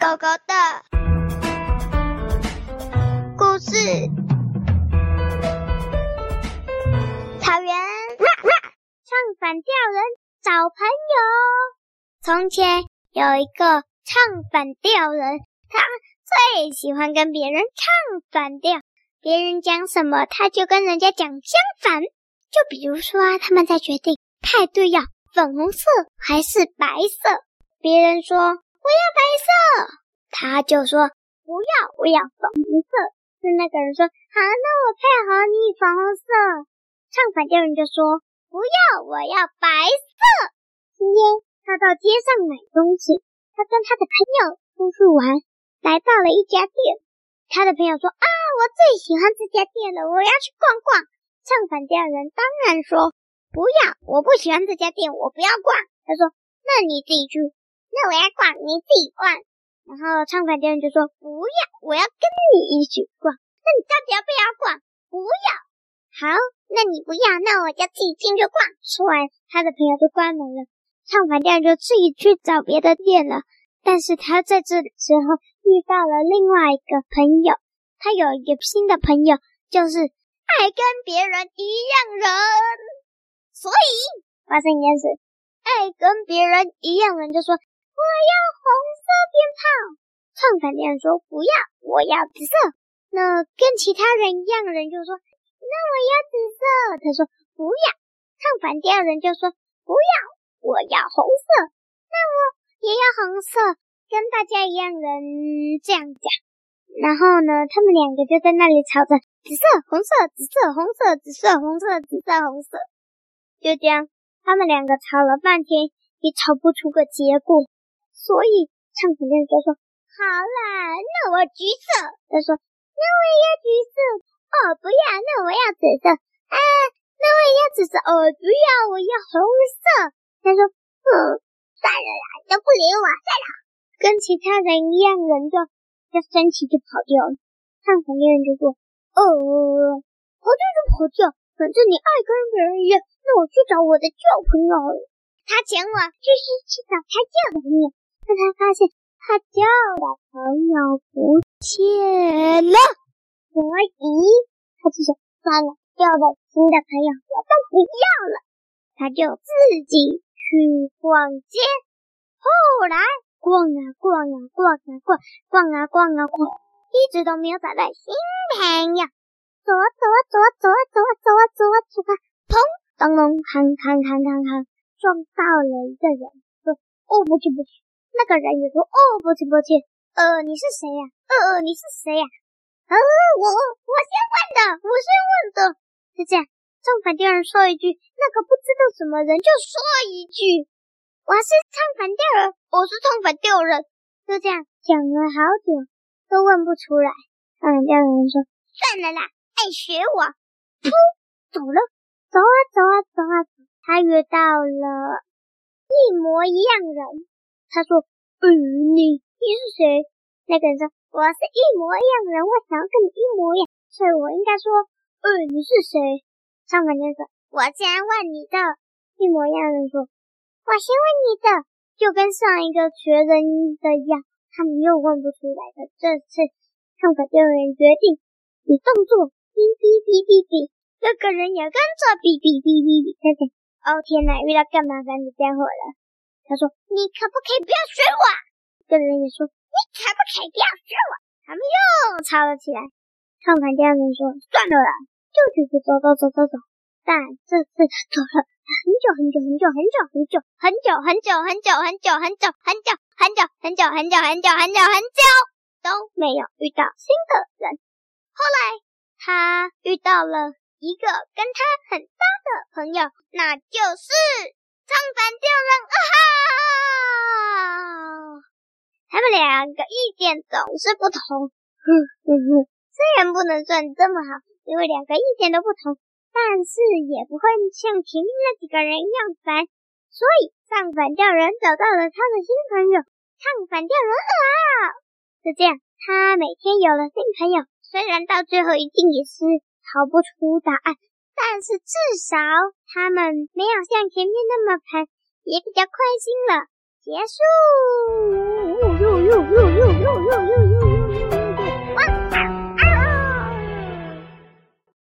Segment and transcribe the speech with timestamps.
[0.00, 0.54] 狗狗的
[3.36, 3.70] 故事。
[7.38, 7.74] 草原，
[9.04, 10.02] 唱反调人
[10.42, 11.14] 找朋友。
[12.22, 15.80] 从前有一个唱反调人，他
[16.24, 18.80] 最喜欢跟别人唱反调，
[19.20, 22.00] 别人讲什么，他就跟人家讲相反。
[22.00, 25.02] 就比如说，他们在决定派对要
[25.34, 25.84] 粉红色
[26.16, 27.44] 还是白色，
[27.82, 28.62] 别人说。
[28.90, 29.46] 我要白色，
[30.34, 31.14] 他就说
[31.46, 32.90] 不要，我要粉红色。
[33.38, 36.26] 是那个人说好，那我配合你粉红色。
[37.14, 38.18] 唱反调人就说
[38.50, 40.18] 不要，我要白色。
[40.98, 41.22] 今天
[41.62, 43.22] 他到街上买东西，
[43.54, 45.38] 他跟他的朋友出去玩，
[45.86, 46.76] 来到了一家店。
[47.46, 48.26] 他的朋友说啊，
[48.58, 51.06] 我最喜欢这家店了，我要去逛逛。
[51.46, 53.14] 唱反调人当然说
[53.54, 55.78] 不要，我不喜欢这家店，我不要逛。
[56.10, 56.34] 他说
[56.66, 57.54] 那你自己去。
[57.90, 59.34] 那我要逛，你自己逛。
[59.90, 63.34] 然后唱反调人就说：“不要，我要跟你一起逛。
[63.34, 64.62] 那你到底要不要逛？
[65.10, 65.48] 不要。
[66.14, 66.38] 好，
[66.70, 68.54] 那你不要，那我就自己进去逛。”
[68.86, 70.70] 说完，他的朋友就关门了。
[71.10, 73.42] 唱反调就自己去找别的店了。
[73.82, 77.58] 但是他在这时候遇到了另外一个朋友，
[77.98, 79.42] 他有一个新的朋友，
[79.74, 82.30] 就是爱跟别人一样人。
[83.50, 83.90] 所以
[84.46, 85.18] 发生一件事，
[85.66, 87.58] 爱跟别人一样人就说。
[88.00, 88.64] 我要红
[88.96, 89.60] 色鞭炮，
[90.32, 91.52] 唱反调说不要，
[91.84, 92.54] 我要紫色。
[93.12, 96.62] 那跟其他人一样的人就说，那我要紫色。
[96.96, 97.84] 他说不要，
[98.40, 99.52] 唱反调人就说
[99.84, 100.12] 不要，
[100.64, 101.48] 我要红色。
[102.08, 102.36] 那我
[102.80, 103.76] 也要红色，
[104.08, 105.04] 跟大家一样人
[105.84, 106.24] 这样讲。
[106.98, 112.80] 然后呢，他们两个就在那里吵着紫色、红色、紫色、红色、紫色、红色、紫色、红色。
[113.60, 114.08] 就这样，
[114.42, 115.86] 他们两个吵了半天，
[116.18, 117.69] 也吵不出个结果。
[118.20, 119.72] 所以唱反调人就说
[120.12, 120.60] ：“好啦，
[121.00, 121.88] 那我橘色。”
[122.28, 123.96] 他说：“那我也要橘色。”
[124.52, 126.12] 哦，不要，那我要紫色。
[126.12, 126.56] 啊，
[127.16, 127.96] 那我也要紫色。
[127.96, 129.40] 哦，不要，我要红
[129.72, 129.84] 色。
[130.44, 130.60] 他说
[131.08, 131.40] ：“嗯，
[131.80, 133.48] 算了啦，都不理我，算了。”
[134.04, 135.56] 跟其他人一样，人就
[136.12, 137.40] 就生气就跑掉了。
[137.80, 138.76] 唱反调人就说
[139.16, 139.22] ：“哦，
[140.44, 144.74] 跑掉就跑掉，反正你爱跟别人一样，那我去找我的旧朋友。”
[145.48, 147.86] 他请我，就是去找他旧朋友。
[148.30, 148.86] 但他发现
[149.18, 150.38] 他旧的朋
[150.70, 152.78] 友不见了，
[153.50, 154.06] 所以
[154.78, 156.24] 他就说算了，旧的
[156.54, 158.38] 新的朋友我都不要了。
[158.94, 159.50] 他就自
[159.82, 161.58] 己去逛街，
[162.38, 163.02] 后来
[163.42, 165.18] 逛啊逛啊逛啊逛，
[165.50, 166.46] 逛啊逛啊逛，
[166.94, 168.14] 一直都没有找到新
[168.54, 169.02] 朋友。
[169.66, 172.14] 走啊走啊走啊走啊走啊走啊走啊走啊，
[172.46, 172.54] 砰！
[172.94, 173.42] 当当当
[173.74, 174.62] 当，
[175.02, 176.30] 撞到了一个人，
[176.62, 176.78] 说
[177.10, 177.82] 哦不去不去。
[178.12, 179.80] 那个人也说：“哦，抱歉，抱歉，
[180.14, 181.02] 呃，你是谁呀？
[181.30, 182.24] 呃呃，你是谁呀？
[182.90, 185.58] 呃，我我先问的，我先问的。
[186.18, 186.42] 就这样，
[186.82, 189.78] 唱反调人说一句，那个不知道什么人就说
[190.10, 190.66] 一句，
[191.24, 193.86] 我是唱反调人，我是唱反调人。
[194.26, 195.70] 就这样讲了好久，
[196.26, 197.14] 都问不出来。
[197.62, 198.42] 唱反调人说：
[198.74, 199.22] 算了啦，
[199.54, 200.26] 爱学我，
[200.82, 200.90] 噗，
[201.54, 201.78] 走了，
[202.26, 203.54] 走啊走啊走啊走，
[203.86, 205.22] 他遇到了
[205.86, 207.29] 一模一样人。
[207.70, 208.02] 他说
[208.42, 208.46] ：“嗯，
[208.92, 210.04] 你你是谁？”
[210.50, 214.66] 那个人说：“我是一模一样的人，我想要跟你一模一样，所以我应该说，
[215.22, 216.26] 嗯，你是谁？”
[216.66, 218.58] 上反调人说：“我先问你的。”
[219.22, 220.02] 一模一样的人说
[220.66, 221.46] ：“我先问你的。”
[222.00, 223.28] 就跟上一个学人
[223.76, 224.24] 的一样，
[224.56, 225.92] 他们又问不出来的。
[226.00, 226.48] 这次
[226.96, 228.16] 唱反调人决定，
[228.64, 233.12] 你动作哔哔哔哔哔，这个人也跟着哔哔哔哔哔。
[233.20, 233.40] 看看，
[233.84, 235.99] 哦天哪，遇到更麻烦的家伙了。
[236.50, 238.24] 他说：“你可不可以不要学我？”
[238.90, 241.12] 这个人也说：“你可不可以不要学我？”
[241.46, 241.78] 他们又
[242.26, 242.82] 吵了起来。
[243.38, 244.90] 唱反调人说：“算了啦，
[245.30, 246.58] 就继续走走走走走。”
[247.06, 247.14] 但
[247.46, 255.22] 这次走了很久很久很久很久很久很久很久很久很久很久很久很久很久很久很久很久很久
[255.86, 255.88] 都
[256.18, 257.32] 没有遇到新的
[257.62, 257.78] 人。
[258.34, 258.58] 后来
[259.22, 264.10] 他遇到了一个跟他很搭的朋友，那就是。
[264.90, 266.18] 唱反调人啊哈！
[269.06, 271.86] 他们两个意见总是不同，哼
[272.26, 272.66] 哼哼。
[272.90, 275.94] 虽然不能算这么好，因为两个意见都不同，
[276.34, 279.70] 但是也不会像前面那几个人一样烦。
[280.10, 282.98] 所以唱反调人找到了他的新朋友，
[283.38, 284.98] 唱反调人啊！
[285.46, 289.46] 就这样，他每天有了新朋友，虽然到最后一定也是
[289.86, 290.98] 逃不出答案。
[291.40, 291.94] 但是至
[292.28, 292.36] 少
[292.92, 295.08] 他们没有像前面那么喷，
[295.44, 295.90] 也比较开
[296.20, 296.68] 心了。
[297.00, 297.10] 结
[300.84, 300.89] 束。